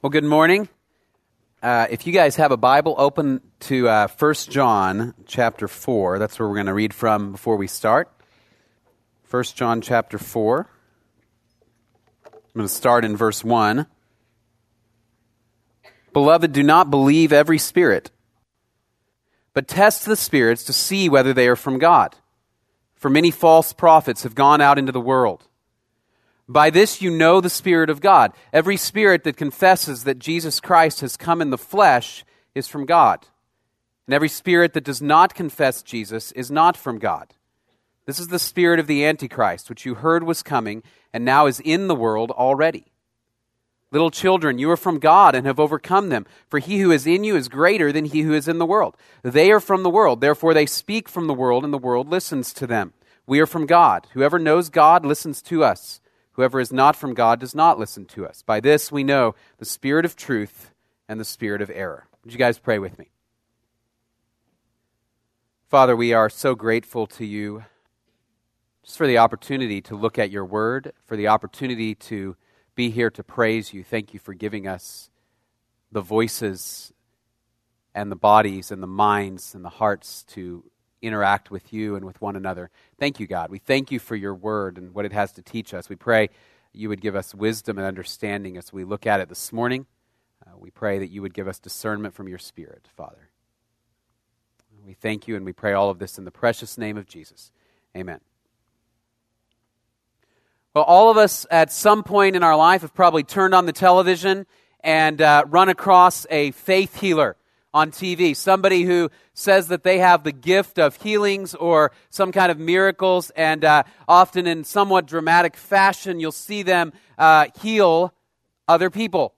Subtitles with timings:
[0.00, 0.68] Well, good morning.
[1.60, 6.20] Uh, if you guys have a Bible, open to uh, 1 John chapter 4.
[6.20, 8.08] That's where we're going to read from before we start.
[9.28, 10.70] 1 John chapter 4.
[12.26, 13.86] I'm going to start in verse 1.
[16.12, 18.12] Beloved, do not believe every spirit,
[19.52, 22.14] but test the spirits to see whether they are from God.
[22.94, 25.47] For many false prophets have gone out into the world.
[26.48, 28.32] By this you know the Spirit of God.
[28.52, 33.26] Every spirit that confesses that Jesus Christ has come in the flesh is from God.
[34.06, 37.34] And every spirit that does not confess Jesus is not from God.
[38.06, 40.82] This is the spirit of the Antichrist, which you heard was coming
[41.12, 42.86] and now is in the world already.
[43.90, 47.24] Little children, you are from God and have overcome them, for he who is in
[47.24, 48.96] you is greater than he who is in the world.
[49.22, 52.54] They are from the world, therefore they speak from the world, and the world listens
[52.54, 52.94] to them.
[53.26, 54.06] We are from God.
[54.12, 56.00] Whoever knows God listens to us.
[56.38, 58.42] Whoever is not from God does not listen to us.
[58.42, 60.70] By this we know the spirit of truth
[61.08, 62.06] and the spirit of error.
[62.22, 63.10] Would you guys pray with me?
[65.68, 67.64] Father, we are so grateful to you
[68.84, 72.36] just for the opportunity to look at your word, for the opportunity to
[72.76, 73.82] be here to praise you.
[73.82, 75.10] Thank you for giving us
[75.90, 76.92] the voices
[77.96, 80.62] and the bodies and the minds and the hearts to
[81.02, 82.70] interact with you and with one another.
[82.98, 83.50] Thank you, God.
[83.50, 85.88] We thank you for your word and what it has to teach us.
[85.88, 86.30] We pray
[86.72, 89.86] you would give us wisdom and understanding as we look at it this morning.
[90.46, 93.30] Uh, we pray that you would give us discernment from your Spirit, Father.
[94.86, 97.52] We thank you and we pray all of this in the precious name of Jesus.
[97.96, 98.20] Amen.
[100.74, 103.72] Well, all of us at some point in our life have probably turned on the
[103.72, 104.46] television
[104.80, 107.36] and uh, run across a faith healer
[107.74, 112.50] on TV, somebody who says that they have the gift of healings or some kind
[112.50, 118.14] of miracles, and uh, often in somewhat dramatic fashion, you'll see them uh, heal
[118.66, 119.34] other people,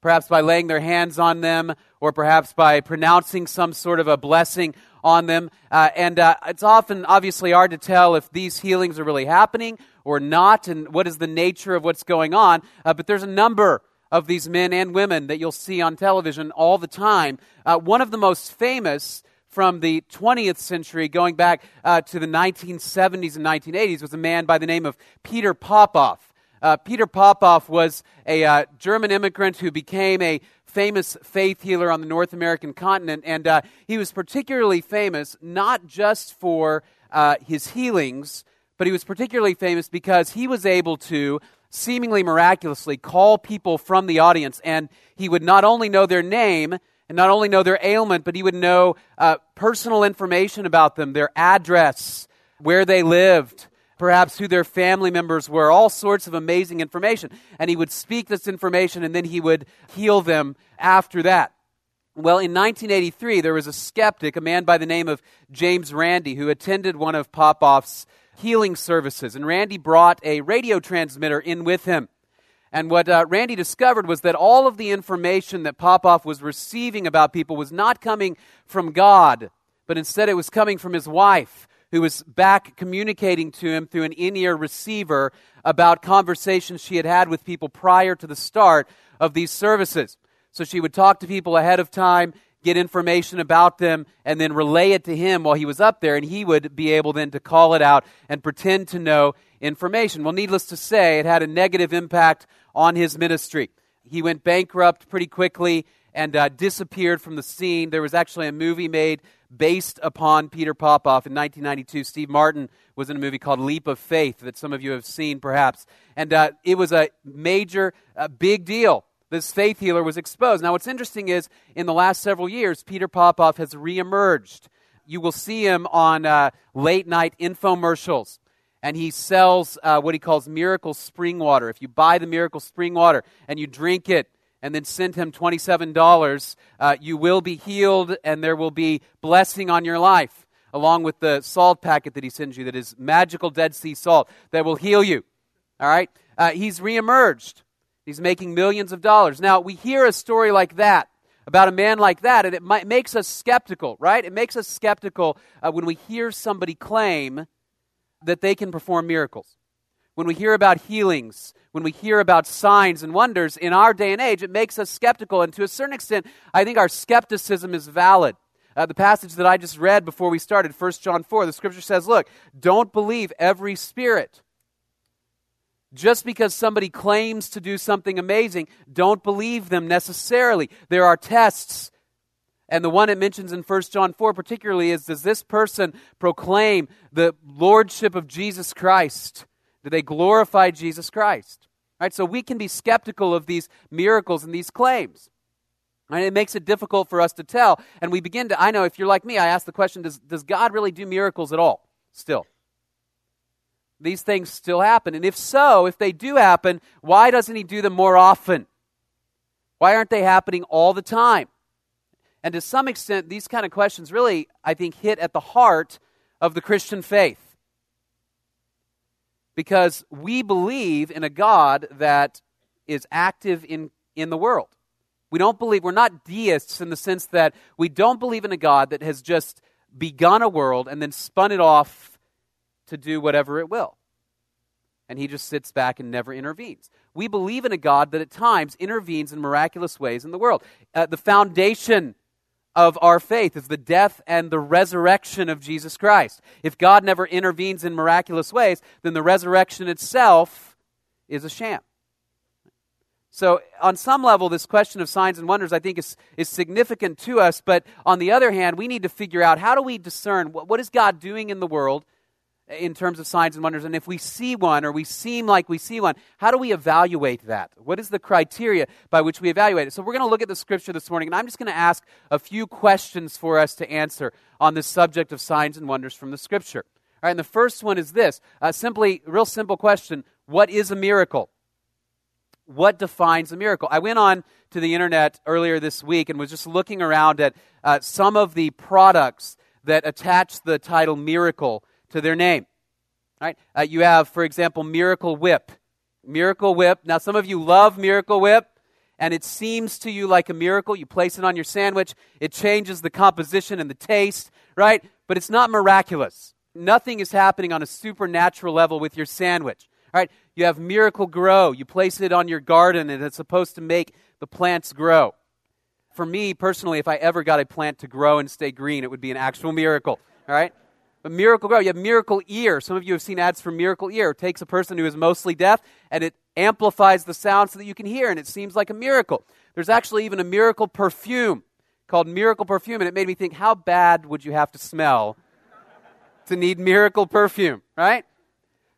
[0.00, 4.16] perhaps by laying their hands on them or perhaps by pronouncing some sort of a
[4.16, 5.50] blessing on them.
[5.70, 9.78] Uh, and uh, it's often obviously hard to tell if these healings are really happening
[10.04, 12.62] or not, and what is the nature of what's going on.
[12.84, 16.50] Uh, but there's a number of these men and women that you'll see on television
[16.52, 17.38] all the time.
[17.64, 22.26] Uh, one of the most famous from the 20th century, going back uh, to the
[22.26, 26.32] 1970s and 1980s, was a man by the name of Peter Popoff.
[26.62, 32.00] Uh, Peter Popoff was a uh, German immigrant who became a famous faith healer on
[32.00, 37.68] the North American continent, and uh, he was particularly famous not just for uh, his
[37.68, 38.44] healings,
[38.76, 41.40] but he was particularly famous because he was able to
[41.70, 46.76] seemingly miraculously call people from the audience, and he would not only know their name
[47.08, 51.12] and not only know their ailment, but he would know uh, personal information about them,
[51.12, 53.66] their address, where they lived,
[53.98, 57.30] perhaps who their family members were, all sorts of amazing information.
[57.58, 61.52] And he would speak this information and then he would heal them after that.
[62.14, 66.34] Well, in 1983, there was a skeptic, a man by the name of James Randi,
[66.34, 68.06] who attended one of Popoff's
[68.40, 69.36] healing services.
[69.36, 72.08] And Randi brought a radio transmitter in with him.
[72.72, 77.06] And what uh, Randi discovered was that all of the information that Popoff was receiving
[77.06, 79.50] about people was not coming from God,
[79.86, 84.04] but instead it was coming from his wife, who was back communicating to him through
[84.04, 85.32] an in ear receiver
[85.64, 90.16] about conversations she had had with people prior to the start of these services.
[90.52, 94.52] So she would talk to people ahead of time get information about them, and then
[94.52, 97.30] relay it to him while he was up there, and he would be able then
[97.30, 100.24] to call it out and pretend to know information.
[100.24, 103.70] Well, needless to say, it had a negative impact on his ministry.
[104.02, 107.90] He went bankrupt pretty quickly and uh, disappeared from the scene.
[107.90, 109.22] There was actually a movie made
[109.54, 112.04] based upon Peter Popoff in 1992.
[112.04, 115.04] Steve Martin was in a movie called Leap of Faith that some of you have
[115.04, 115.86] seen, perhaps.
[116.16, 120.62] And uh, it was a major, uh, big deal this faith healer was exposed.
[120.62, 124.66] Now, what's interesting is in the last several years, Peter Popoff has reemerged.
[125.06, 128.38] You will see him on uh, late night infomercials,
[128.82, 131.68] and he sells uh, what he calls miracle spring water.
[131.68, 134.28] If you buy the miracle spring water and you drink it,
[134.62, 139.70] and then send him $27, uh, you will be healed and there will be blessing
[139.70, 143.50] on your life, along with the salt packet that he sends you that is magical
[143.50, 145.24] Dead Sea salt that will heal you.
[145.78, 146.10] All right?
[146.36, 147.62] Uh, he's reemerged.
[148.10, 149.40] He's making millions of dollars.
[149.40, 151.08] Now, we hear a story like that
[151.46, 154.24] about a man like that, and it might, makes us skeptical, right?
[154.24, 157.46] It makes us skeptical uh, when we hear somebody claim
[158.24, 159.56] that they can perform miracles.
[160.16, 164.10] When we hear about healings, when we hear about signs and wonders in our day
[164.10, 165.40] and age, it makes us skeptical.
[165.42, 168.34] And to a certain extent, I think our skepticism is valid.
[168.74, 171.80] Uh, the passage that I just read before we started, 1 John 4, the scripture
[171.80, 172.28] says, Look,
[172.58, 174.42] don't believe every spirit
[175.92, 180.70] Just because somebody claims to do something amazing, don't believe them necessarily.
[180.88, 181.90] There are tests.
[182.68, 186.88] And the one it mentions in 1 John 4 particularly is Does this person proclaim
[187.12, 189.46] the lordship of Jesus Christ?
[189.82, 191.66] Do they glorify Jesus Christ?
[192.00, 195.28] Right, so we can be skeptical of these miracles and these claims.
[196.08, 197.80] And it makes it difficult for us to tell.
[198.00, 200.18] And we begin to, I know if you're like me, I ask the question does,
[200.18, 201.88] does God really do miracles at all?
[202.12, 202.46] Still.
[204.00, 205.14] These things still happen.
[205.14, 208.66] And if so, if they do happen, why doesn't He do them more often?
[209.78, 211.48] Why aren't they happening all the time?
[212.42, 215.98] And to some extent, these kind of questions really, I think, hit at the heart
[216.40, 217.56] of the Christian faith.
[219.54, 222.40] Because we believe in a God that
[222.86, 224.68] is active in, in the world.
[225.30, 228.56] We don't believe, we're not deists in the sense that we don't believe in a
[228.56, 229.60] God that has just
[229.96, 232.18] begun a world and then spun it off
[232.90, 233.96] to do whatever it will.
[235.08, 236.88] And he just sits back and never intervenes.
[237.14, 240.62] We believe in a God that at times intervenes in miraculous ways in the world.
[240.94, 242.14] Uh, the foundation
[242.76, 246.40] of our faith is the death and the resurrection of Jesus Christ.
[246.62, 250.76] If God never intervenes in miraculous ways, then the resurrection itself
[251.28, 251.80] is a sham.
[253.32, 257.16] So, on some level, this question of signs and wonders, I think, is, is significant
[257.18, 257.60] to us.
[257.64, 260.68] But on the other hand, we need to figure out how do we discern what,
[260.68, 262.04] what is God doing in the world
[262.70, 263.84] in terms of signs and wonders?
[263.84, 266.72] And if we see one or we seem like we see one, how do we
[266.72, 267.70] evaluate that?
[267.76, 269.92] What is the criteria by which we evaluate it?
[269.92, 271.76] So, we're going to look at the scripture this morning, and I'm just going to
[271.76, 276.14] ask a few questions for us to answer on the subject of signs and wonders
[276.14, 276.84] from the scripture.
[276.86, 280.90] All right, and the first one is this uh, simply, real simple question What is
[280.90, 281.50] a miracle?
[282.74, 283.88] what defines a miracle?
[283.90, 287.54] I went on to the internet earlier this week and was just looking around at
[287.82, 292.66] uh, some of the products that attach the title miracle to their name.
[293.40, 293.56] Right?
[293.76, 295.72] Uh, you have, for example, Miracle Whip.
[296.26, 297.00] Miracle Whip.
[297.04, 298.66] Now, some of you love Miracle Whip,
[299.18, 300.94] and it seems to you like a miracle.
[300.94, 305.02] You place it on your sandwich, it changes the composition and the taste, right?
[305.26, 306.54] But it's not miraculous.
[306.74, 309.88] Nothing is happening on a supernatural level with your sandwich.
[310.12, 311.72] All right, you have Miracle-Gro.
[311.72, 315.34] You place it on your garden and it's supposed to make the plants grow.
[316.12, 319.10] For me personally, if I ever got a plant to grow and stay green, it
[319.10, 320.18] would be an actual miracle.
[320.48, 320.72] All right?
[321.22, 322.80] But Miracle-Gro, you have Miracle-Ear.
[322.80, 324.30] Some of you have seen ads for Miracle-Ear.
[324.30, 325.80] It takes a person who is mostly deaf
[326.10, 328.94] and it amplifies the sound so that you can hear, and it seems like a
[328.94, 329.46] miracle.
[329.74, 331.62] There's actually even a miracle perfume
[332.06, 335.36] called Miracle Perfume, and it made me think, how bad would you have to smell
[336.46, 338.24] to need miracle perfume, right?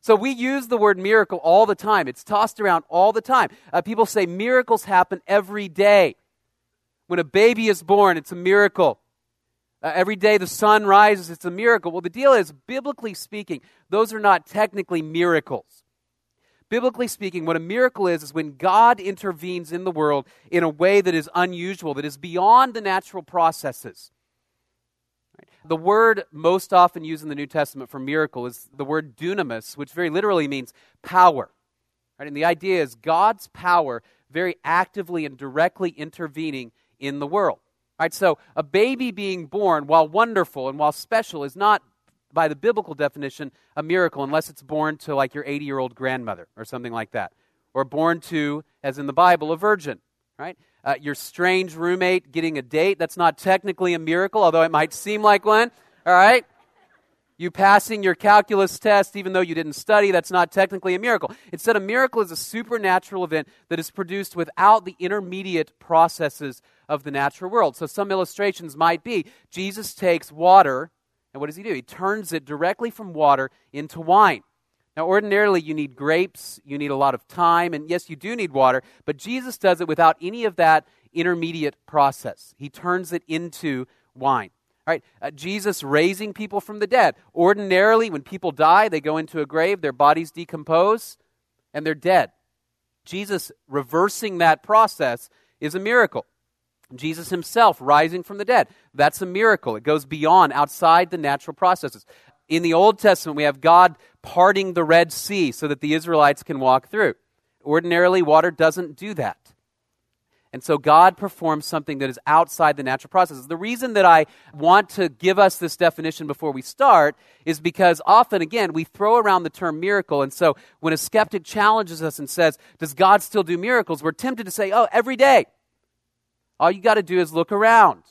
[0.00, 2.08] So we use the word miracle all the time.
[2.08, 3.50] It's tossed around all the time.
[3.72, 6.16] Uh, people say miracles happen every day.
[7.06, 8.98] When a baby is born, it's a miracle.
[9.82, 11.90] Uh, every day the sun rises, it's a miracle.
[11.90, 15.84] Well, the deal is, biblically speaking, those are not technically miracles.
[16.68, 20.68] Biblically speaking, what a miracle is, is when God intervenes in the world in a
[20.68, 24.10] way that is unusual, that is beyond the natural processes.
[25.64, 29.76] The word most often used in the New Testament for miracle is the word dunamis,
[29.76, 31.50] which very literally means power.
[32.18, 32.28] Right?
[32.28, 37.58] And the idea is God's power very actively and directly intervening in the world.
[38.02, 38.14] Right?
[38.14, 41.82] So a baby being born, while wonderful and while special, is not
[42.32, 45.94] by the biblical definition a miracle unless it's born to like your 80 year old
[45.94, 47.32] grandmother or something like that.
[47.74, 50.00] Or born to, as in the Bible, a virgin.
[50.38, 50.56] Right?
[50.84, 52.98] uh, your strange roommate getting a date.
[52.98, 55.70] That's not technically a miracle, although it might seem like one.
[56.04, 56.44] All right?
[57.38, 61.32] You passing your calculus test even though you didn't study, that's not technically a miracle.
[61.52, 67.04] Instead, a miracle is a supernatural event that is produced without the intermediate processes of
[67.04, 67.74] the natural world.
[67.74, 70.90] So, some illustrations might be Jesus takes water,
[71.32, 71.72] and what does he do?
[71.72, 74.42] He turns it directly from water into wine.
[74.94, 78.36] Now, ordinarily, you need grapes, you need a lot of time, and yes, you do
[78.36, 82.54] need water, but Jesus does it without any of that intermediate process.
[82.58, 84.50] He turns it into wine.
[84.86, 87.14] All right, uh, Jesus raising people from the dead.
[87.34, 91.16] Ordinarily, when people die, they go into a grave, their bodies decompose,
[91.72, 92.32] and they're dead.
[93.06, 96.26] Jesus reversing that process is a miracle.
[96.98, 98.68] Jesus himself rising from the dead.
[98.94, 99.76] That's a miracle.
[99.76, 102.06] It goes beyond, outside the natural processes.
[102.48, 106.42] In the Old Testament, we have God parting the Red Sea so that the Israelites
[106.42, 107.14] can walk through.
[107.64, 109.52] Ordinarily, water doesn't do that.
[110.52, 113.46] And so God performs something that is outside the natural processes.
[113.46, 118.02] The reason that I want to give us this definition before we start is because
[118.04, 120.20] often, again, we throw around the term miracle.
[120.20, 124.02] And so when a skeptic challenges us and says, Does God still do miracles?
[124.02, 125.46] we're tempted to say, Oh, every day.
[126.62, 128.04] All you got to do is look around.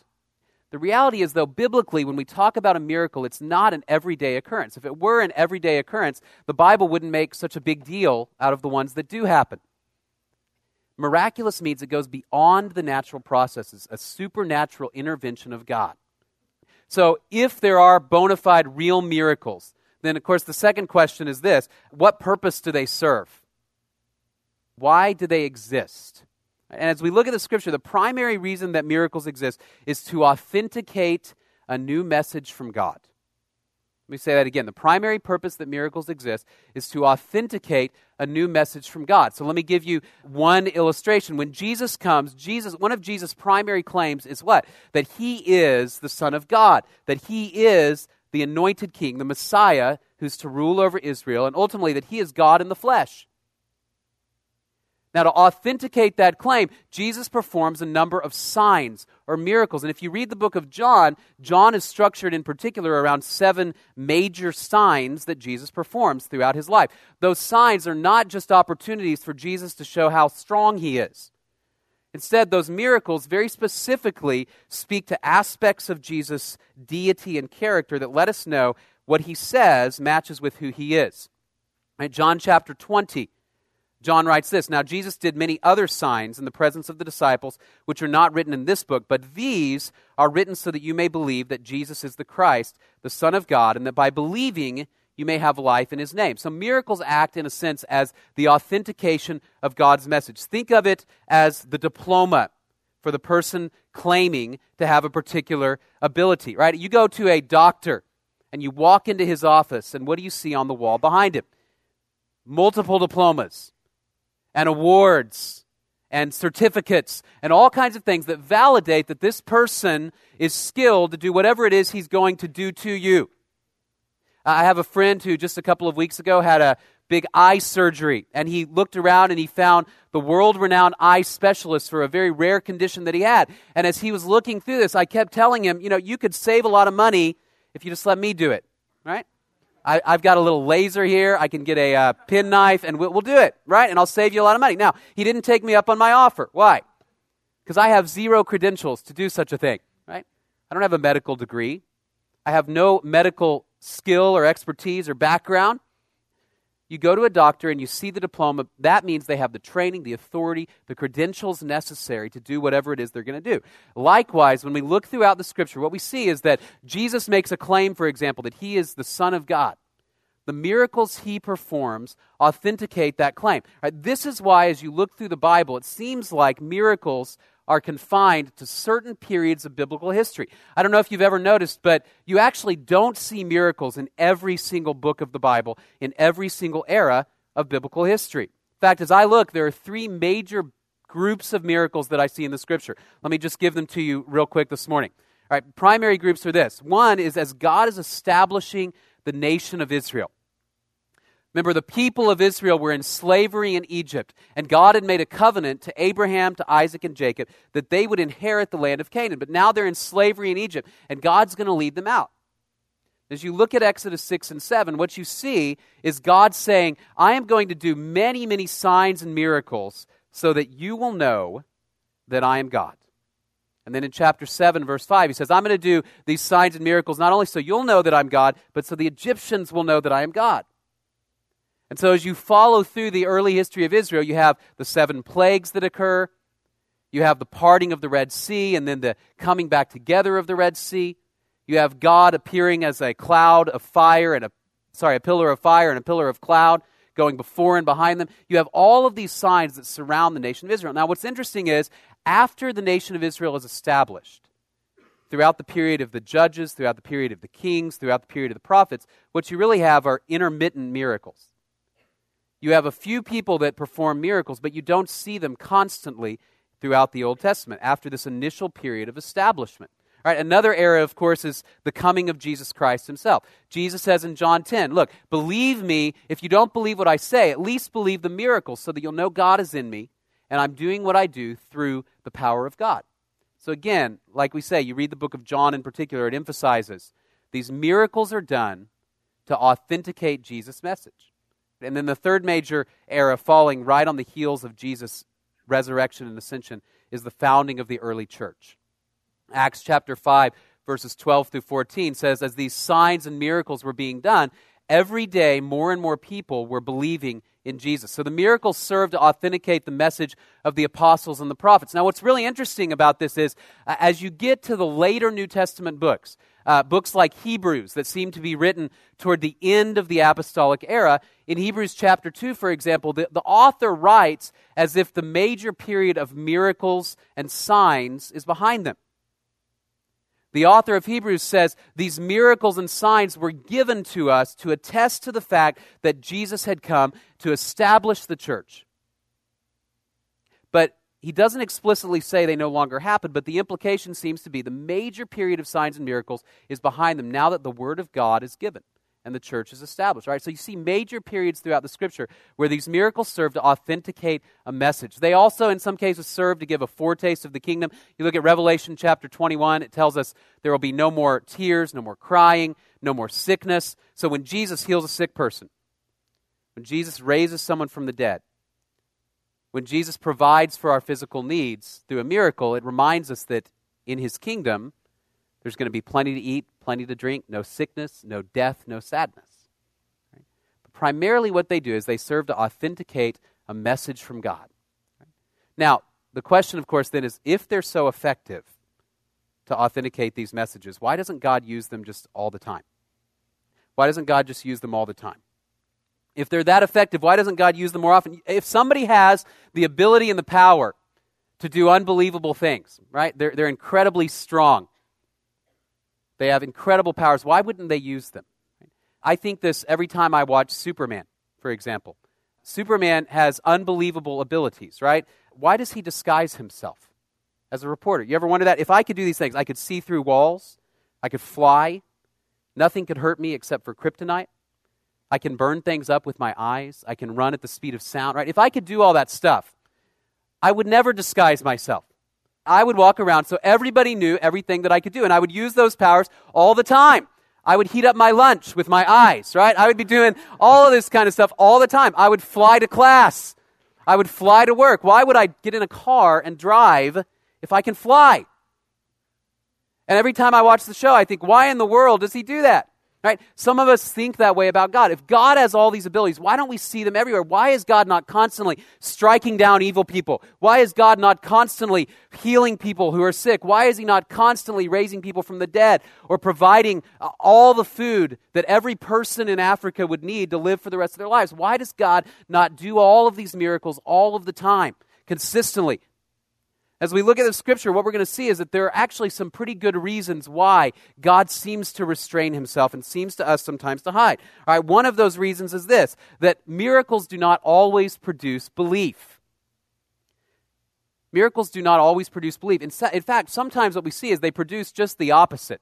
[0.72, 4.36] The reality is, though, biblically, when we talk about a miracle, it's not an everyday
[4.36, 4.76] occurrence.
[4.76, 8.52] If it were an everyday occurrence, the Bible wouldn't make such a big deal out
[8.52, 9.62] of the ones that do happen.
[10.98, 15.94] Miraculous means it goes beyond the natural processes, a supernatural intervention of God.
[16.90, 21.40] So, if there are bona fide real miracles, then of course the second question is
[21.40, 23.30] this what purpose do they serve?
[24.76, 26.26] Why do they exist?
[26.72, 30.26] And as we look at the scripture, the primary reason that miracles exist is to
[30.26, 31.34] authenticate
[31.68, 33.00] a new message from God.
[34.08, 34.66] Let me say that again.
[34.66, 39.34] The primary purpose that miracles exist is to authenticate a new message from God.
[39.34, 41.38] So let me give you one illustration.
[41.38, 44.66] When Jesus comes, Jesus one of Jesus' primary claims is what?
[44.92, 49.98] That he is the son of God, that he is the anointed king, the Messiah
[50.20, 53.28] who's to rule over Israel, and ultimately that he is God in the flesh.
[55.14, 59.84] Now, to authenticate that claim, Jesus performs a number of signs or miracles.
[59.84, 63.74] And if you read the book of John, John is structured in particular around seven
[63.98, 66.92] major signs that Jesus performs throughout his life.
[67.20, 71.32] Those signs are not just opportunities for Jesus to show how strong he is.
[72.14, 78.30] Instead, those miracles very specifically speak to aspects of Jesus' deity and character that let
[78.30, 78.76] us know
[79.06, 81.28] what he says matches with who he is.
[82.00, 83.30] Right, John chapter 20
[84.02, 87.58] John writes this Now Jesus did many other signs in the presence of the disciples,
[87.86, 91.08] which are not written in this book, but these are written so that you may
[91.08, 95.26] believe that Jesus is the Christ, the Son of God, and that by believing you
[95.26, 96.38] may have life in his name.
[96.38, 100.42] So miracles act, in a sense, as the authentication of God's message.
[100.42, 102.50] Think of it as the diploma
[103.02, 106.76] for the person claiming to have a particular ability, right?
[106.76, 108.04] You go to a doctor
[108.52, 111.36] and you walk into his office, and what do you see on the wall behind
[111.36, 111.46] him?
[112.46, 113.72] Multiple diplomas
[114.54, 115.66] and awards
[116.10, 121.18] and certificates and all kinds of things that validate that this person is skilled to
[121.18, 123.30] do whatever it is he's going to do to you.
[124.46, 126.78] I have a friend who just a couple of weeks ago had a
[127.08, 131.90] big eye surgery, and he looked around and he found the world renowned eye specialist
[131.90, 133.50] for a very rare condition that he had.
[133.76, 136.34] And as he was looking through this, I kept telling him, you know, you could
[136.34, 137.36] save a lot of money
[137.74, 138.66] if you just let me do it,
[139.04, 139.26] right?
[139.84, 141.38] I, have got a little laser here.
[141.40, 143.90] I can get a uh, pen knife, and we'll, we'll do it, right?
[143.90, 144.76] And I'll save you a lot of money.
[144.76, 146.50] Now, he didn't take me up on my offer.
[146.54, 146.82] Why?
[147.64, 150.26] Because I have zero credentials to do such a thing, right?
[150.70, 151.82] I don't have a medical degree.
[152.46, 155.80] I have no medical skill or expertise or background.
[156.92, 158.66] You go to a doctor and you see the diploma.
[158.78, 163.00] That means they have the training, the authority, the credentials necessary to do whatever it
[163.00, 163.62] is they're going to do.
[163.96, 167.56] Likewise, when we look throughout the scripture, what we see is that Jesus makes a
[167.56, 169.78] claim, for example, that he is the Son of God.
[170.48, 173.62] The miracles he performs authenticate that claim.
[173.82, 177.82] Right, this is why, as you look through the Bible, it seems like miracles are
[177.82, 180.50] confined to certain periods of biblical history.
[180.76, 184.58] I don't know if you've ever noticed, but you actually don't see miracles in every
[184.58, 188.46] single book of the Bible, in every single era of biblical history.
[188.46, 190.66] In fact, as I look, there are three major
[191.08, 192.96] groups of miracles that I see in the scripture.
[193.22, 195.12] Let me just give them to you real quick this morning.
[195.50, 196.82] All right, primary groups are this.
[196.82, 198.94] One is as God is establishing
[199.26, 200.32] the nation of Israel.
[201.54, 205.26] Remember, the people of Israel were in slavery in Egypt, and God had made a
[205.26, 209.40] covenant to Abraham, to Isaac, and Jacob that they would inherit the land of Canaan.
[209.40, 212.32] But now they're in slavery in Egypt, and God's going to lead them out.
[213.30, 217.34] As you look at Exodus 6 and 7, what you see is God saying, I
[217.34, 221.64] am going to do many, many signs and miracles so that you will know
[222.28, 222.96] that I am God.
[223.86, 226.76] And then in chapter 7, verse 5, he says, I'm going to do these signs
[226.76, 229.84] and miracles not only so you'll know that I'm God, but so the Egyptians will
[229.84, 230.66] know that I am God.
[231.92, 235.24] And so, as you follow through the early history of Israel, you have the seven
[235.24, 236.30] plagues that occur,
[237.12, 240.48] you have the parting of the Red Sea, and then the coming back together of
[240.48, 241.18] the Red Sea.
[241.68, 244.52] You have God appearing as a cloud of fire and a
[244.94, 246.82] sorry, a pillar of fire and a pillar of cloud
[247.14, 248.30] going before and behind them.
[248.48, 250.94] You have all of these signs that surround the nation of Israel.
[250.94, 251.90] Now, what's interesting is
[252.26, 254.48] after the nation of Israel is established,
[255.30, 258.54] throughout the period of the judges, throughout the period of the kings, throughout the period
[258.54, 261.51] of the prophets, what you really have are intermittent miracles.
[262.62, 266.40] You have a few people that perform miracles, but you don't see them constantly
[266.80, 269.92] throughout the Old Testament after this initial period of establishment.
[270.24, 273.44] All right, another era, of course, is the coming of Jesus Christ himself.
[273.70, 276.14] Jesus says in John 10, Look, believe me.
[276.30, 279.14] If you don't believe what I say, at least believe the miracles so that you'll
[279.14, 280.10] know God is in me
[280.52, 283.04] and I'm doing what I do through the power of God.
[283.58, 287.14] So, again, like we say, you read the book of John in particular, it emphasizes
[287.52, 288.88] these miracles are done
[289.48, 291.31] to authenticate Jesus' message.
[291.82, 295.26] And then the third major era, falling right on the heels of Jesus'
[295.68, 298.78] resurrection and ascension, is the founding of the early church.
[299.54, 300.54] Acts chapter 5,
[300.86, 304.52] verses 12 through 14 says, As these signs and miracles were being done,
[304.90, 308.12] every day more and more people were believing in Jesus.
[308.12, 311.94] So the miracles serve to authenticate the message of the apostles and the prophets.
[311.94, 313.56] Now, what's really interesting about this is
[313.88, 318.08] uh, as you get to the later New Testament books, uh, books like Hebrews that
[318.08, 322.54] seem to be written toward the end of the apostolic era, in Hebrews chapter 2,
[322.54, 328.32] for example, the, the author writes as if the major period of miracles and signs
[328.32, 328.96] is behind them.
[330.54, 335.24] The author of Hebrews says these miracles and signs were given to us to attest
[335.24, 338.86] to the fact that Jesus had come to establish the church.
[340.72, 344.62] But he doesn't explicitly say they no longer happen, but the implication seems to be
[344.62, 348.12] the major period of signs and miracles is behind them now that the word of
[348.12, 348.84] God is given
[349.24, 350.28] and the church is established.
[350.28, 350.42] Right?
[350.42, 354.72] So you see major periods throughout the scripture where these miracles serve to authenticate a
[354.72, 355.18] message.
[355.18, 357.92] They also, in some cases, serve to give a foretaste of the kingdom.
[358.18, 361.94] You look at Revelation chapter 21, it tells us there will be no more tears,
[361.94, 363.96] no more crying, no more sickness.
[364.16, 365.70] So when Jesus heals a sick person,
[366.76, 368.42] when Jesus raises someone from the dead,
[369.72, 373.70] when Jesus provides for our physical needs through a miracle, it reminds us that
[374.06, 374.94] in his kingdom,
[375.64, 379.00] there's going to be plenty to eat, plenty to drink, no sickness, no death, no
[379.00, 379.70] sadness.
[380.34, 380.44] Right?
[380.84, 384.68] But primarily, what they do is they serve to authenticate a message from God.
[385.20, 385.30] Right?
[385.78, 386.02] Now,
[386.34, 388.64] the question, of course, then is if they're so effective
[389.68, 392.84] to authenticate these messages, why doesn't God use them just all the time?
[393.96, 395.42] Why doesn't God just use them all the time?
[396.36, 398.42] If they're that effective, why doesn't God use them more often?
[398.46, 400.96] If somebody has the ability and the power
[401.60, 403.38] to do unbelievable things, right?
[403.38, 404.88] They're, they're incredibly strong.
[406.42, 407.46] They have incredible powers.
[407.46, 408.46] Why wouldn't they use them?
[409.22, 411.26] I think this every time I watch Superman,
[411.60, 412.18] for example.
[412.64, 415.24] Superman has unbelievable abilities, right?
[415.52, 417.12] Why does he disguise himself
[417.72, 418.24] as a reporter?
[418.24, 418.80] You ever wonder that?
[418.80, 420.80] If I could do these things, I could see through walls,
[421.22, 422.02] I could fly,
[422.76, 424.48] nothing could hurt me except for kryptonite.
[425.30, 428.02] I can burn things up with my eyes, I can run at the speed of
[428.02, 428.48] sound, right?
[428.48, 429.76] If I could do all that stuff,
[430.60, 432.06] I would never disguise myself.
[432.66, 435.24] I would walk around so everybody knew everything that I could do.
[435.24, 437.28] And I would use those powers all the time.
[437.64, 439.78] I would heat up my lunch with my eyes, right?
[439.78, 442.14] I would be doing all of this kind of stuff all the time.
[442.18, 443.56] I would fly to class.
[444.08, 445.04] I would fly to work.
[445.04, 447.24] Why would I get in a car and drive
[447.62, 448.46] if I can fly?
[450.08, 452.44] And every time I watch the show, I think, why in the world does he
[452.44, 452.90] do that?
[453.24, 453.40] Right?
[453.56, 455.12] Some of us think that way about God.
[455.12, 457.44] If God has all these abilities, why don't we see them everywhere?
[457.44, 460.42] Why is God not constantly striking down evil people?
[460.58, 462.10] Why is God not constantly
[462.42, 463.64] healing people who are sick?
[463.64, 467.86] Why is He not constantly raising people from the dead or providing uh, all the
[467.86, 471.28] food that every person in Africa would need to live for the rest of their
[471.28, 471.54] lives?
[471.54, 474.96] Why does God not do all of these miracles all of the time,
[475.28, 476.00] consistently?
[477.02, 478.96] As we look at the scripture, what we're going to see is that there are
[478.96, 483.64] actually some pretty good reasons why God seems to restrain himself and seems to us
[483.64, 484.38] sometimes to hide.
[484.68, 489.40] All right, one of those reasons is this that miracles do not always produce belief.
[491.34, 492.84] Miracles do not always produce belief.
[492.84, 495.82] In, in fact, sometimes what we see is they produce just the opposite.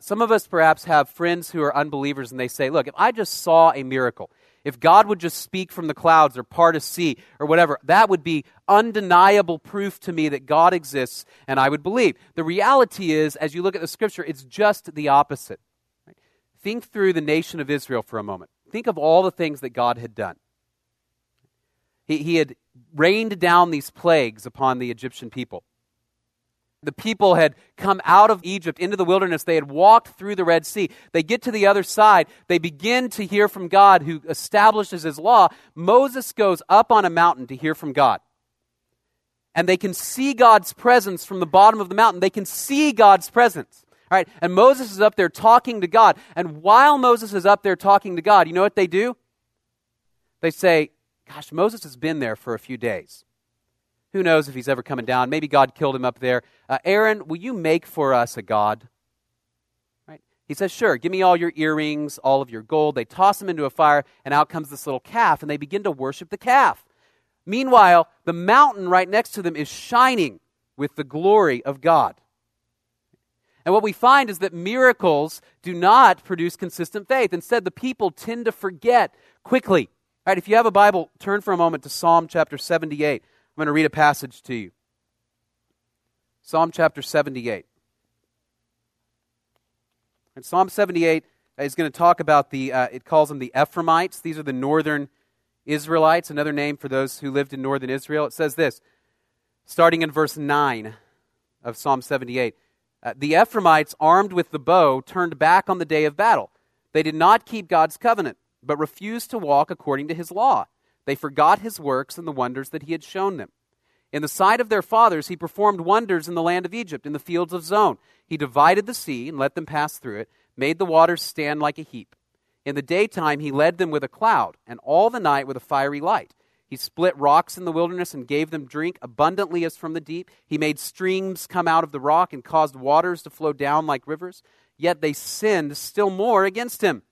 [0.00, 3.12] Some of us perhaps have friends who are unbelievers and they say, Look, if I
[3.12, 4.30] just saw a miracle,
[4.64, 8.08] if God would just speak from the clouds or part a sea or whatever, that
[8.08, 12.16] would be undeniable proof to me that God exists and I would believe.
[12.34, 15.60] The reality is, as you look at the scripture, it's just the opposite.
[16.62, 18.50] Think through the nation of Israel for a moment.
[18.70, 20.36] Think of all the things that God had done.
[22.06, 22.54] He, he had
[22.94, 25.64] rained down these plagues upon the Egyptian people
[26.82, 29.44] the people had come out of Egypt into the wilderness.
[29.44, 30.90] They had walked through the Red Sea.
[31.12, 32.26] They get to the other side.
[32.48, 35.48] They begin to hear from God who establishes his law.
[35.74, 38.20] Moses goes up on a mountain to hear from God.
[39.54, 42.20] And they can see God's presence from the bottom of the mountain.
[42.20, 43.84] They can see God's presence.
[44.10, 44.28] All right.
[44.40, 46.16] And Moses is up there talking to God.
[46.34, 49.16] And while Moses is up there talking to God, you know what they do?
[50.40, 50.90] They say,
[51.28, 53.24] Gosh, Moses has been there for a few days.
[54.12, 55.30] Who knows if he's ever coming down?
[55.30, 56.42] Maybe God killed him up there.
[56.68, 58.88] Uh, Aaron, will you make for us a God?
[60.08, 60.20] Right?
[60.48, 62.96] He says, Sure, give me all your earrings, all of your gold.
[62.96, 65.84] They toss him into a fire, and out comes this little calf, and they begin
[65.84, 66.84] to worship the calf.
[67.46, 70.40] Meanwhile, the mountain right next to them is shining
[70.76, 72.20] with the glory of God.
[73.64, 77.32] And what we find is that miracles do not produce consistent faith.
[77.32, 79.88] Instead, the people tend to forget quickly.
[80.26, 83.22] All right, if you have a Bible, turn for a moment to Psalm chapter 78.
[83.56, 84.70] I'm going to read a passage to you
[86.40, 87.66] Psalm chapter 78.
[90.36, 91.24] And Psalm 78
[91.58, 94.20] is going to talk about the, uh, it calls them the Ephraimites.
[94.20, 95.08] These are the northern
[95.66, 98.24] Israelites, another name for those who lived in northern Israel.
[98.24, 98.80] It says this,
[99.66, 100.94] starting in verse 9
[101.62, 102.54] of Psalm 78.
[103.02, 106.50] Uh, the Ephraimites, armed with the bow, turned back on the day of battle.
[106.92, 110.66] They did not keep God's covenant, but refused to walk according to his law.
[111.10, 113.50] They forgot his works and the wonders that he had shown them.
[114.12, 117.12] In the sight of their fathers, he performed wonders in the land of Egypt, in
[117.12, 117.98] the fields of Zoan.
[118.28, 121.78] He divided the sea and let them pass through it, made the waters stand like
[121.78, 122.14] a heap.
[122.64, 125.58] In the daytime, he led them with a cloud, and all the night with a
[125.58, 126.32] fiery light.
[126.68, 130.30] He split rocks in the wilderness and gave them drink abundantly as from the deep.
[130.46, 134.06] He made streams come out of the rock and caused waters to flow down like
[134.06, 134.44] rivers.
[134.76, 137.02] Yet they sinned still more against him,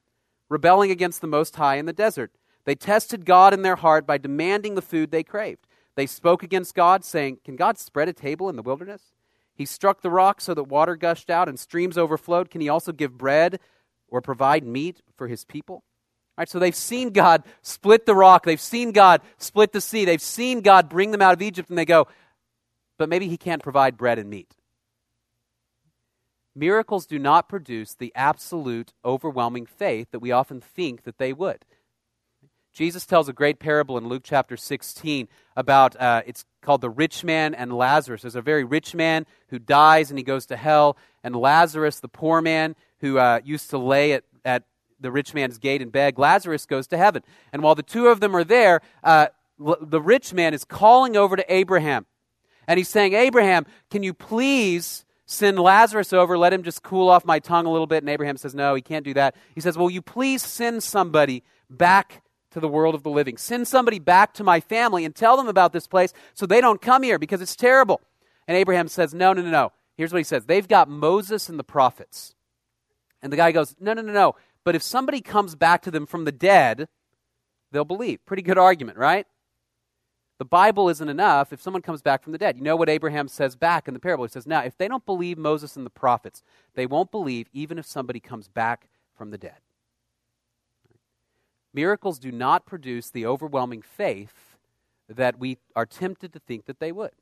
[0.49, 2.31] rebelling against the Most High in the desert.
[2.69, 5.67] They tested God in their heart by demanding the food they craved.
[5.97, 9.15] They spoke against God, saying, Can God spread a table in the wilderness?
[9.55, 12.51] He struck the rock so that water gushed out and streams overflowed.
[12.51, 13.59] Can he also give bread
[14.07, 15.83] or provide meat for his people?
[16.37, 18.45] Right, so they've seen God split the rock.
[18.45, 20.05] They've seen God split the sea.
[20.05, 22.07] They've seen God bring them out of Egypt, and they go,
[22.99, 24.57] but maybe He can't provide bread and meat.
[26.55, 31.65] Miracles do not produce the absolute, overwhelming faith that we often think that they would.
[32.73, 37.25] Jesus tells a great parable in Luke chapter 16 about uh, it's called the rich
[37.25, 38.23] man and Lazarus.
[38.23, 42.09] There's a very rich man who dies and he goes to hell, and Lazarus, the
[42.09, 44.65] poor man who uh, used to lay at, at
[45.01, 46.19] the rich man's gate and beg.
[46.19, 47.23] Lazarus goes to heaven.
[47.53, 49.29] And while the two of them are there, uh,
[49.65, 52.07] l- the rich man is calling over to Abraham.
[52.67, 56.37] And he's saying, Abraham, can you please send Lazarus over?
[56.37, 58.03] Let him just cool off my tongue a little bit.
[58.03, 59.35] And Abraham says, No, he can't do that.
[59.55, 63.37] He says, Will you please send somebody back to the world of the living?
[63.37, 66.81] Send somebody back to my family and tell them about this place so they don't
[66.81, 68.01] come here because it's terrible.
[68.47, 69.73] And Abraham says, No, no, no, no.
[69.97, 72.35] Here's what he says They've got Moses and the prophets.
[73.21, 74.37] And the guy goes, No, no, no, no.
[74.65, 76.89] But if somebody comes back to them from the dead,
[77.73, 78.25] they'll believe.
[78.27, 79.27] Pretty good argument, right?
[80.39, 82.57] The Bible isn't enough if someone comes back from the dead.
[82.57, 84.25] You know what Abraham says back in the parable?
[84.25, 86.43] He says, Now, if they don't believe Moses and the prophets,
[86.75, 89.59] they won't believe even if somebody comes back from the dead.
[91.75, 94.57] Miracles do not produce the overwhelming faith
[95.09, 97.13] that we are tempted to think that they would.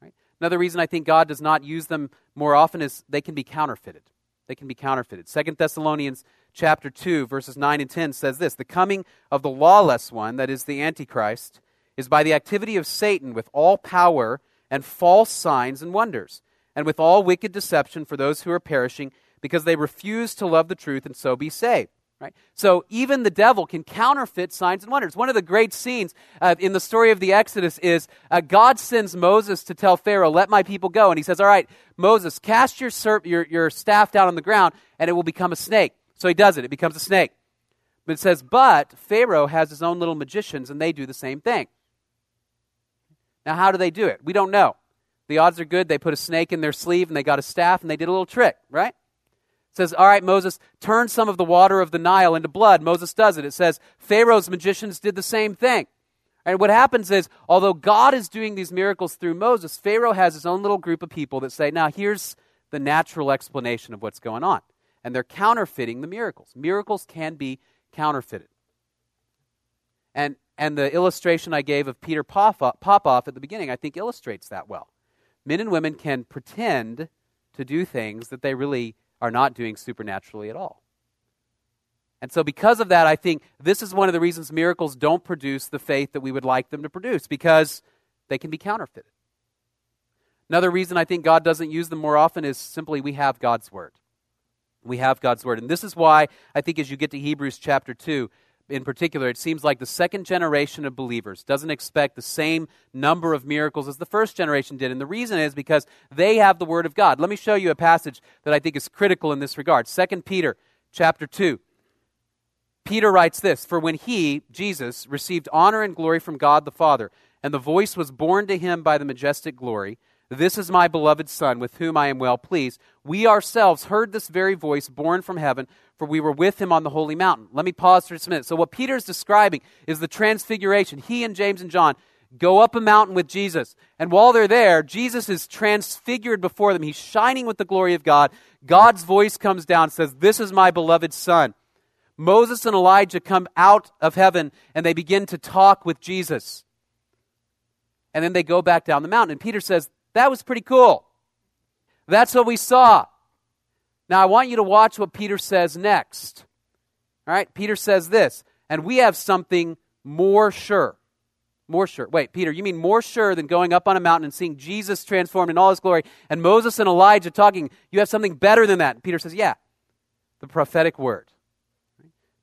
[0.00, 0.14] Right?
[0.40, 3.44] Another reason I think God does not use them more often is they can be
[3.44, 4.02] counterfeited.
[4.46, 5.28] They can be counterfeited.
[5.28, 10.10] Second Thessalonians chapter 2, verses 9 and 10 says this The coming of the lawless
[10.10, 11.60] one, that is the Antichrist,
[11.96, 16.42] is by the activity of Satan with all power and false signs and wonders,
[16.74, 20.68] and with all wicked deception for those who are perishing, because they refuse to love
[20.68, 21.90] the truth and so be saved.
[22.20, 22.34] Right?
[22.54, 25.14] So even the devil can counterfeit signs and wonders.
[25.16, 28.80] One of the great scenes uh, in the story of the Exodus is uh, God
[28.80, 32.40] sends Moses to tell Pharaoh, "Let my people go." And he says, "All right, Moses,
[32.40, 35.56] cast your, serp- your your staff down on the ground, and it will become a
[35.56, 36.64] snake." So he does it.
[36.64, 37.30] It becomes a snake.
[38.08, 41.42] But it says, but Pharaoh has his own little magicians, and they do the same
[41.42, 41.68] thing.
[43.44, 44.20] Now, how do they do it?
[44.24, 44.76] We don't know.
[45.28, 45.88] The odds are good.
[45.88, 48.08] They put a snake in their sleeve, and they got a staff, and they did
[48.08, 48.94] a little trick, right?
[49.78, 52.82] Says, All right, Moses, turn some of the water of the Nile into blood.
[52.82, 53.46] Moses does it.
[53.46, 55.86] It says, Pharaoh's magicians did the same thing.
[56.44, 60.44] And what happens is, although God is doing these miracles through Moses, Pharaoh has his
[60.44, 62.36] own little group of people that say, Now, here's
[62.70, 64.60] the natural explanation of what's going on
[65.04, 66.50] and they're counterfeiting the miracles.
[66.54, 67.58] Miracles can be
[67.92, 68.48] counterfeited.
[70.14, 74.48] And, and the illustration I gave of Peter Popoff at the beginning, I think, illustrates
[74.48, 74.88] that well.
[75.44, 77.08] Men and women can pretend
[77.54, 80.82] to do things that they really are not doing supernaturally at all.
[82.20, 85.22] And so, because of that, I think this is one of the reasons miracles don't
[85.22, 87.82] produce the faith that we would like them to produce, because
[88.28, 89.10] they can be counterfeited.
[90.48, 93.70] Another reason I think God doesn't use them more often is simply we have God's
[93.70, 93.92] Word
[94.88, 95.58] we have God's Word.
[95.58, 98.30] And this is why I think as you get to Hebrews chapter 2,
[98.68, 103.32] in particular, it seems like the second generation of believers doesn't expect the same number
[103.32, 104.90] of miracles as the first generation did.
[104.90, 107.18] And the reason is because they have the Word of God.
[107.18, 109.86] Let me show you a passage that I think is critical in this regard.
[109.86, 110.56] 2 Peter
[110.92, 111.58] chapter 2.
[112.84, 117.10] Peter writes this For when he, Jesus, received honor and glory from God the Father,
[117.42, 119.98] and the voice was borne to him by the majestic glory,
[120.30, 122.80] this is my beloved Son, with whom I am well pleased.
[123.02, 125.66] We ourselves heard this very voice borne from heaven,
[125.98, 127.48] for we were with him on the holy mountain.
[127.52, 128.44] Let me pause for just a minute.
[128.44, 130.98] So, what Peter is describing is the transfiguration.
[130.98, 131.94] He and James and John
[132.36, 133.74] go up a mountain with Jesus.
[133.98, 136.82] And while they're there, Jesus is transfigured before them.
[136.82, 138.30] He's shining with the glory of God.
[138.66, 141.54] God's voice comes down and says, This is my beloved Son.
[142.18, 146.64] Moses and Elijah come out of heaven and they begin to talk with Jesus.
[148.12, 149.32] And then they go back down the mountain.
[149.32, 151.04] And Peter says, that was pretty cool.
[152.06, 153.06] That's what we saw.
[154.08, 156.46] Now, I want you to watch what Peter says next.
[157.26, 160.96] All right, Peter says this, and we have something more sure.
[161.70, 162.08] More sure.
[162.08, 165.04] Wait, Peter, you mean more sure than going up on a mountain and seeing Jesus
[165.04, 167.68] transformed in all his glory and Moses and Elijah talking?
[167.92, 168.96] You have something better than that.
[168.96, 169.54] And Peter says, Yeah,
[170.40, 171.30] the prophetic word,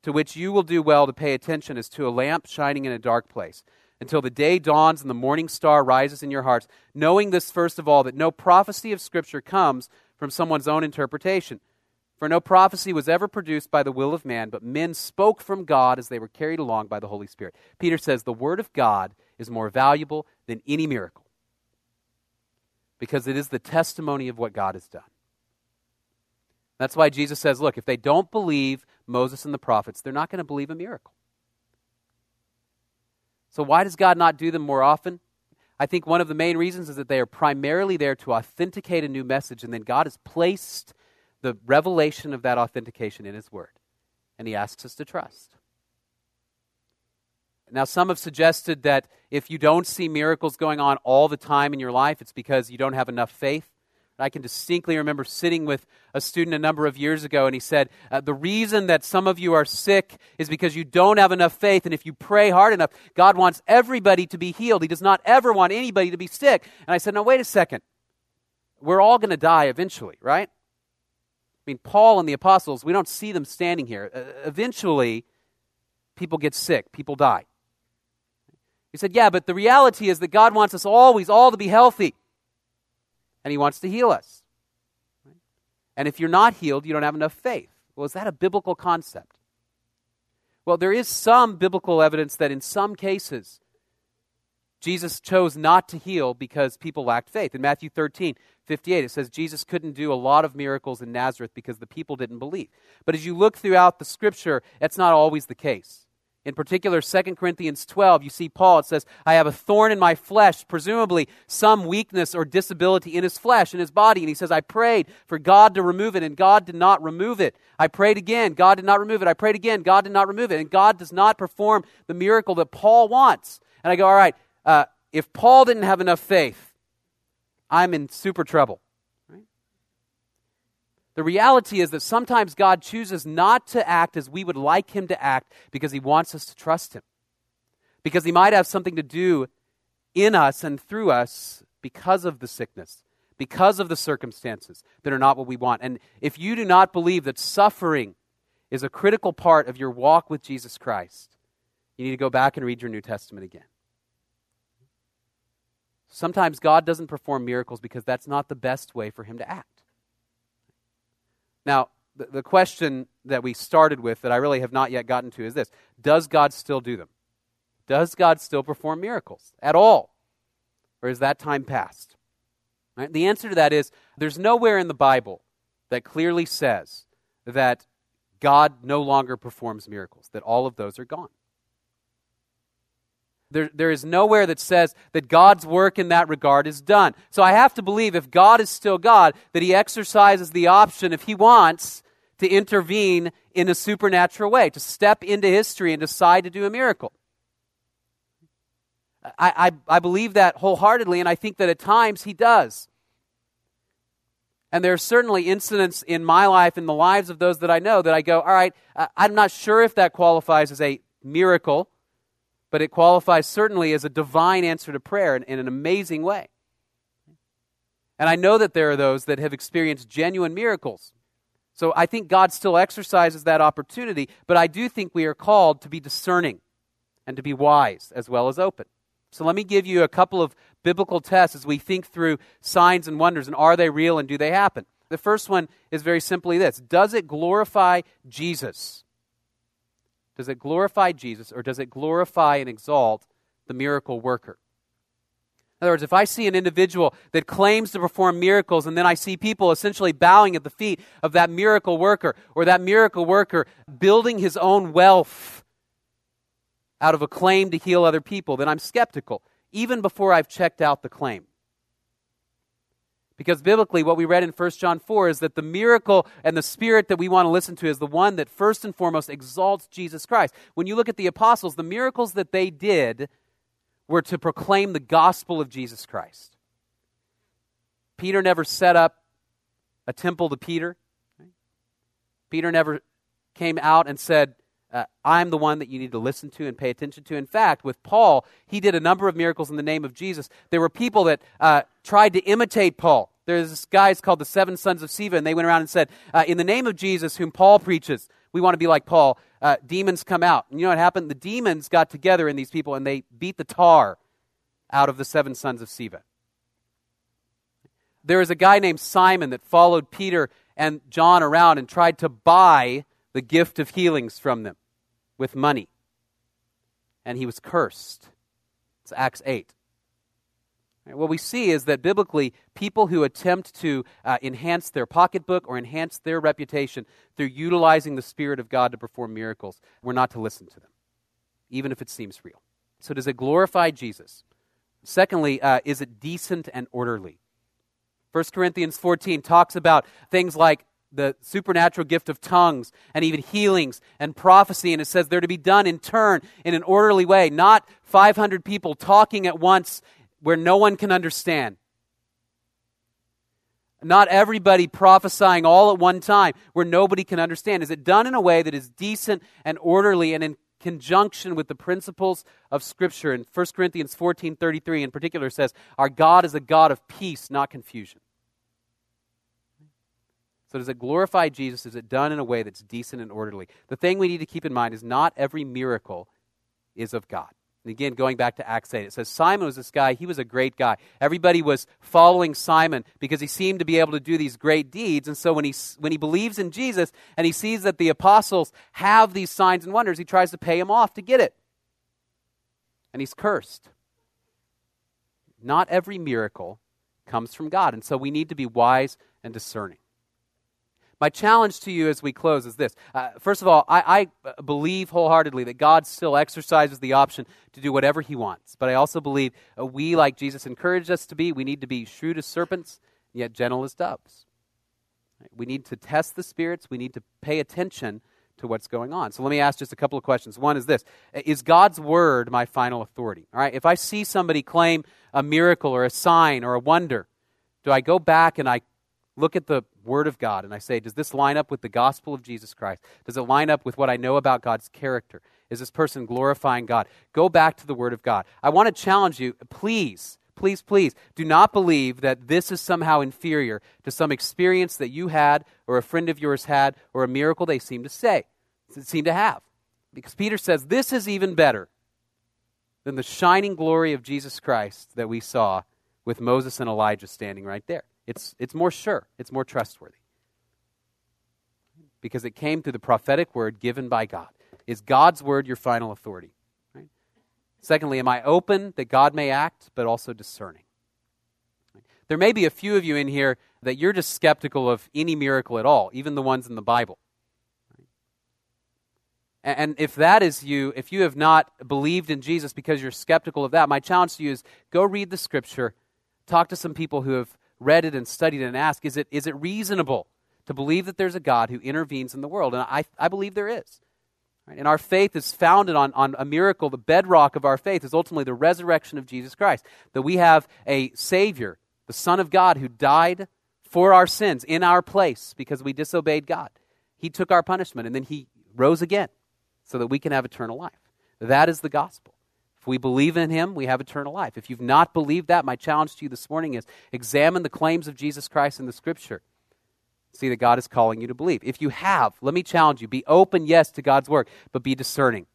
[0.04, 2.92] to which you will do well to pay attention as to a lamp shining in
[2.92, 3.64] a dark place
[4.02, 7.80] until the day dawns and the morning star rises in your hearts, knowing this, first
[7.80, 11.60] of all, that no prophecy of Scripture comes from someone's own interpretation.
[12.18, 15.66] For no prophecy was ever produced by the will of man, but men spoke from
[15.66, 17.56] God as they were carried along by the Holy Spirit.
[17.78, 21.26] Peter says the Word of God is more valuable than any miracle
[23.00, 25.04] because it is the testimony of what God has done.
[26.78, 30.30] That's why Jesus says, look, if they don't believe Moses and the prophets, they're not
[30.30, 31.15] going to believe a miracle.
[33.56, 35.22] So, why does God not do them more often?
[35.80, 39.06] I think one of the main reasons is that they are primarily there to authenticate
[39.06, 40.94] a new message, and then God has placed
[41.42, 43.80] the revelation of that authentication in His Word.
[44.38, 45.56] And He asks us to trust.
[47.72, 51.74] Now, some have suggested that if you don't see miracles going on all the time
[51.74, 53.70] in your life, it's because you don't have enough faith.
[54.18, 57.60] I can distinctly remember sitting with a student a number of years ago, and he
[57.60, 61.34] said, uh, The reason that some of you are sick is because you don't have
[61.34, 64.82] enough faith, and if you pray hard enough, God wants everybody to be healed.
[64.82, 66.68] He does not ever want anybody to be sick.
[66.88, 67.82] And I said, Now, wait a second.
[68.82, 70.50] We're all going to die eventually, right?
[70.50, 74.12] I mean, Paul and the apostles, we don't see them standing here.
[74.14, 75.26] Uh, eventually,
[76.16, 77.46] people get sick, people die.
[78.92, 81.68] He said, Yeah, but the reality is that God wants us always all to be
[81.68, 82.14] healthy,
[83.46, 84.44] and He wants to heal us.
[85.96, 87.70] And if you're not healed, you don't have enough faith.
[87.96, 89.38] Well, is that a biblical concept?
[90.66, 93.62] Well, there is some biblical evidence that in some cases,
[94.82, 97.56] Jesus chose not to heal because people lacked faith.
[97.56, 101.52] In Matthew 13, 58, it says Jesus couldn't do a lot of miracles in Nazareth
[101.54, 102.70] because the people didn't believe.
[103.06, 106.05] But as you look throughout the scripture, that's not always the case.
[106.46, 109.98] In particular, 2 Corinthians 12, you see Paul, it says, I have a thorn in
[109.98, 114.22] my flesh, presumably some weakness or disability in his flesh, in his body.
[114.22, 117.42] And he says, I prayed for God to remove it, and God did not remove
[117.42, 117.56] it.
[117.80, 119.28] I prayed again, God did not remove it.
[119.28, 120.60] I prayed again, God did not remove it.
[120.60, 123.60] And God does not perform the miracle that Paul wants.
[123.84, 126.74] And I go, all right, uh, if Paul didn't have enough faith,
[127.72, 128.82] I'm in super trouble.
[131.16, 135.08] The reality is that sometimes God chooses not to act as we would like Him
[135.08, 137.04] to act because He wants us to trust Him.
[138.04, 139.48] Because He might have something to do
[140.14, 143.04] in us and through us because of the sickness,
[143.38, 145.82] because of the circumstances that are not what we want.
[145.82, 148.16] And if you do not believe that suffering
[148.70, 151.38] is a critical part of your walk with Jesus Christ,
[151.98, 153.64] you need to go back and read your New Testament again.
[156.10, 159.75] Sometimes God doesn't perform miracles because that's not the best way for Him to act.
[161.66, 165.32] Now, the, the question that we started with that I really have not yet gotten
[165.32, 167.10] to is this Does God still do them?
[167.88, 170.16] Does God still perform miracles at all?
[171.02, 172.16] Or is that time past?
[172.98, 173.12] Right?
[173.12, 175.42] The answer to that is there's nowhere in the Bible
[175.90, 177.06] that clearly says
[177.46, 177.86] that
[178.40, 181.30] God no longer performs miracles, that all of those are gone.
[183.52, 187.14] There, there is nowhere that says that God's work in that regard is done.
[187.30, 191.14] So I have to believe if God is still God, that He exercises the option,
[191.14, 192.02] if He wants,
[192.40, 196.70] to intervene in a supernatural way, to step into history and decide to do a
[196.70, 197.14] miracle.
[199.24, 202.88] I, I, I believe that wholeheartedly, and I think that at times He does.
[204.72, 207.80] And there are certainly incidents in my life, in the lives of those that I
[207.80, 208.74] know, that I go, all right,
[209.16, 211.90] I'm not sure if that qualifies as a miracle
[212.76, 216.50] but it qualifies certainly as a divine answer to prayer in, in an amazing way.
[218.20, 221.14] And I know that there are those that have experienced genuine miracles.
[221.72, 225.82] So I think God still exercises that opportunity, but I do think we are called
[225.84, 226.60] to be discerning
[227.26, 228.88] and to be wise as well as open.
[229.32, 233.08] So let me give you a couple of biblical tests as we think through signs
[233.08, 234.86] and wonders and are they real and do they happen?
[235.08, 239.05] The first one is very simply this Does it glorify Jesus?
[240.36, 243.26] Does it glorify Jesus or does it glorify and exalt
[243.68, 244.58] the miracle worker?
[245.82, 249.06] In other words, if I see an individual that claims to perform miracles and then
[249.06, 253.26] I see people essentially bowing at the feet of that miracle worker or that miracle
[253.26, 253.66] worker
[254.00, 255.64] building his own wealth
[257.02, 260.82] out of a claim to heal other people, then I'm skeptical, even before I've checked
[260.82, 261.44] out the claim.
[263.38, 266.62] Because biblically, what we read in 1 John 4 is that the miracle and the
[266.62, 269.88] spirit that we want to listen to is the one that first and foremost exalts
[269.88, 270.54] Jesus Christ.
[270.74, 273.28] When you look at the apostles, the miracles that they did
[274.08, 276.56] were to proclaim the gospel of Jesus Christ.
[278.18, 279.18] Peter never set up
[280.08, 280.96] a temple to Peter.
[282.50, 283.02] Peter never
[283.54, 284.56] came out and said,
[284.94, 287.36] uh, I'm the one that you need to listen to and pay attention to.
[287.36, 290.50] In fact, with Paul, he did a number of miracles in the name of Jesus.
[290.70, 293.32] There were people that uh, tried to imitate Paul.
[293.46, 296.10] There's this guys called the Seven Sons of Sceva, and they went around and said,
[296.34, 299.38] uh, In the name of Jesus, whom Paul preaches, we want to be like Paul.
[299.62, 300.66] Uh, demons come out.
[300.70, 301.30] And you know what happened?
[301.30, 304.18] The demons got together in these people, and they beat the tar
[304.92, 306.22] out of the seven sons of Sceva.
[308.24, 312.30] There is a guy named Simon that followed Peter and John around and tried to
[312.30, 314.78] buy the gift of healings from them
[315.38, 315.90] with money.
[317.26, 318.30] And he was cursed.
[319.04, 319.74] It's Acts 8.
[321.08, 325.78] What we see is that biblically, people who attempt to uh, enhance their pocketbook or
[325.78, 330.40] enhance their reputation through utilizing the Spirit of God to perform miracles, we're not to
[330.40, 330.90] listen to them,
[331.70, 332.62] even if it seems real.
[333.02, 334.46] So, does it glorify Jesus?
[335.04, 337.40] Secondly, uh, is it decent and orderly?
[338.32, 340.86] 1 Corinthians 14 talks about things like
[341.16, 344.94] the supernatural gift of tongues and even healings and prophecy.
[344.94, 348.64] And it says they're to be done in turn in an orderly way, not 500
[348.64, 350.02] people talking at once
[350.42, 351.78] where no one can understand.
[354.04, 357.82] Not everybody prophesying all at one time where nobody can understand.
[357.82, 361.68] Is it done in a way that is decent and orderly and in conjunction with
[361.68, 363.34] the principles of Scripture?
[363.34, 367.50] And 1 Corinthians 14 33 in particular says, Our God is a God of peace,
[367.50, 368.20] not confusion.
[370.76, 371.86] So, does it glorify Jesus?
[371.86, 373.70] Is it done in a way that's decent and orderly?
[373.88, 376.28] The thing we need to keep in mind is not every miracle
[376.98, 377.48] is of God.
[377.86, 380.16] And again, going back to Acts 8, it says Simon was this guy.
[380.16, 380.98] He was a great guy.
[381.22, 385.30] Everybody was following Simon because he seemed to be able to do these great deeds.
[385.30, 388.74] And so when he, when he believes in Jesus and he sees that the apostles
[388.92, 391.56] have these signs and wonders, he tries to pay him off to get it.
[393.14, 393.88] And he's cursed.
[395.64, 396.82] Not every miracle
[397.26, 397.94] comes from God.
[397.94, 400.00] And so we need to be wise and discerning.
[401.20, 402.96] My challenge to you as we close is this.
[403.14, 407.82] Uh, first of all, I, I, believe wholeheartedly that God still exercises the option to
[407.82, 408.76] do whatever He wants.
[408.76, 411.88] But I also believe uh, we, like Jesus encouraged us to be, we need to
[411.88, 413.00] be shrewd as serpents,
[413.34, 414.46] yet gentle as doves.
[415.56, 418.22] We need to test the spirits, we need to pay attention
[418.58, 419.32] to what's going on.
[419.32, 420.58] So let me ask just a couple of questions.
[420.58, 423.48] One is this Is God's word my final authority?
[423.54, 427.28] All right, if I see somebody claim a miracle or a sign or a wonder,
[427.84, 428.82] do I go back and I
[429.36, 431.90] look at the Word of God and I say, does this line up with the
[431.90, 433.02] gospel of Jesus Christ?
[433.26, 435.42] Does it line up with what I know about God's character?
[435.70, 437.08] Is this person glorifying God?
[437.34, 438.46] Go back to the Word of God.
[438.62, 443.22] I want to challenge you, please, please, please, do not believe that this is somehow
[443.22, 447.28] inferior to some experience that you had or a friend of yours had or a
[447.28, 448.46] miracle they seem to say,
[449.02, 449.62] seem to have.
[450.14, 451.90] Because Peter says this is even better
[453.04, 455.84] than the shining glory of Jesus Christ that we saw
[456.24, 458.04] with Moses and Elijah standing right there.
[458.28, 460.18] It's, it's more sure, it's more trustworthy.
[462.22, 464.48] Because it came through the prophetic word given by God.
[464.88, 466.54] Is God's word your final authority?
[466.94, 467.08] Right?
[467.82, 470.84] Secondly, am I open that God may act, but also discerning?
[472.28, 475.36] There may be a few of you in here that you're just skeptical of any
[475.36, 477.20] miracle at all, even the ones in the Bible.
[479.64, 483.66] And if that is you, if you have not believed in Jesus because you're skeptical
[483.66, 485.96] of that, my challenge to you is go read the scripture,
[486.46, 489.28] talk to some people who have read it and studied it and ask, is it,
[489.32, 490.28] is it reasonable
[490.66, 492.74] to believe that there's a God who intervenes in the world?
[492.74, 494.02] And I, I believe there is.
[494.68, 494.78] Right?
[494.78, 496.90] And our faith is founded on, on a miracle.
[496.90, 499.86] The bedrock of our faith is ultimately the resurrection of Jesus Christ.
[500.14, 503.48] That we have a Savior, the Son of God, who died
[503.84, 506.70] for our sins in our place because we disobeyed God.
[507.18, 509.30] He took our punishment and then He rose again
[509.84, 510.92] so that we can have eternal life.
[511.40, 512.35] That is the gospel.
[512.86, 514.58] We believe in him, we have eternal life.
[514.58, 518.08] If you've not believed that, my challenge to you this morning is examine the claims
[518.08, 519.42] of Jesus Christ in the scripture.
[520.34, 521.62] See that God is calling you to believe.
[521.64, 524.94] If you have, let me challenge you be open, yes, to God's work, but be
[524.94, 525.46] discerning.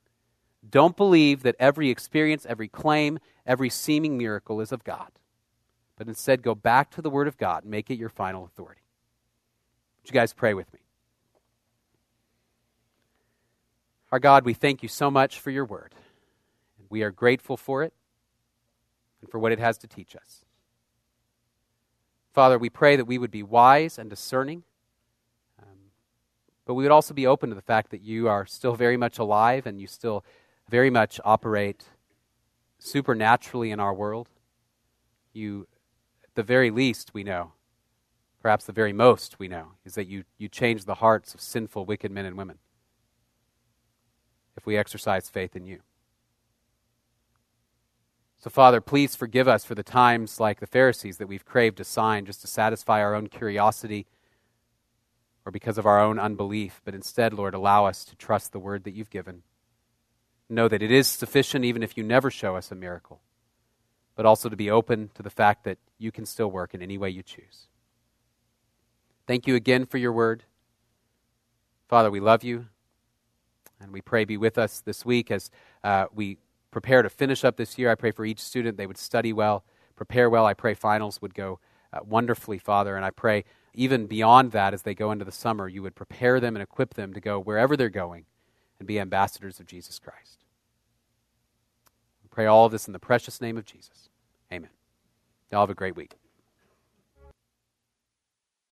[0.69, 5.11] Don't believe that every experience, every claim, every seeming miracle is of God.
[5.97, 8.81] But instead, go back to the Word of God and make it your final authority.
[10.03, 10.81] Would you guys pray with me?
[14.11, 15.95] Our God, we thank you so much for your Word.
[16.91, 17.95] We are grateful for it
[19.23, 20.45] and for what it has to teach us.
[22.33, 24.65] Father, we pray that we would be wise and discerning,
[25.61, 25.91] um,
[26.65, 29.19] but we would also be open to the fact that you are still very much
[29.19, 30.25] alive and you still
[30.69, 31.85] very much operate
[32.79, 34.29] supernaturally in our world.
[35.33, 35.67] You,
[36.25, 37.53] at the very least, we know,
[38.41, 41.85] perhaps the very most we know, is that you, you change the hearts of sinful,
[41.85, 42.59] wicked men and women
[44.57, 45.81] if we exercise faith in you.
[48.41, 51.85] So, Father, please forgive us for the times like the Pharisees that we've craved a
[51.85, 54.07] sign just to satisfy our own curiosity,
[55.45, 58.85] or because of our own unbelief, but instead, Lord, allow us to trust the word
[58.85, 59.43] that you've given.
[60.49, 63.21] Know that it is sufficient even if you never show us a miracle,
[64.17, 66.97] but also to be open to the fact that you can still work in any
[66.97, 67.67] way you choose.
[69.27, 70.45] Thank you again for your word.
[71.89, 72.69] Father, we love you,
[73.79, 75.51] and we pray be with us this week as
[75.85, 76.39] uh, we
[76.71, 77.91] prepare to finish up this year.
[77.91, 79.65] I pray for each student they would study well,
[79.97, 80.47] prepare well.
[80.47, 81.61] I pray finals would go
[81.93, 83.45] uh, wonderfully, Father, and I pray
[83.75, 86.95] even beyond that, as they go into the summer, you would prepare them and equip
[86.95, 88.25] them to go wherever they're going
[88.79, 90.45] and be ambassadors of Jesus Christ.
[92.23, 94.09] We pray all of this in the precious name of Jesus.
[94.53, 94.71] Amen.
[95.51, 96.20] Y'all have a great week.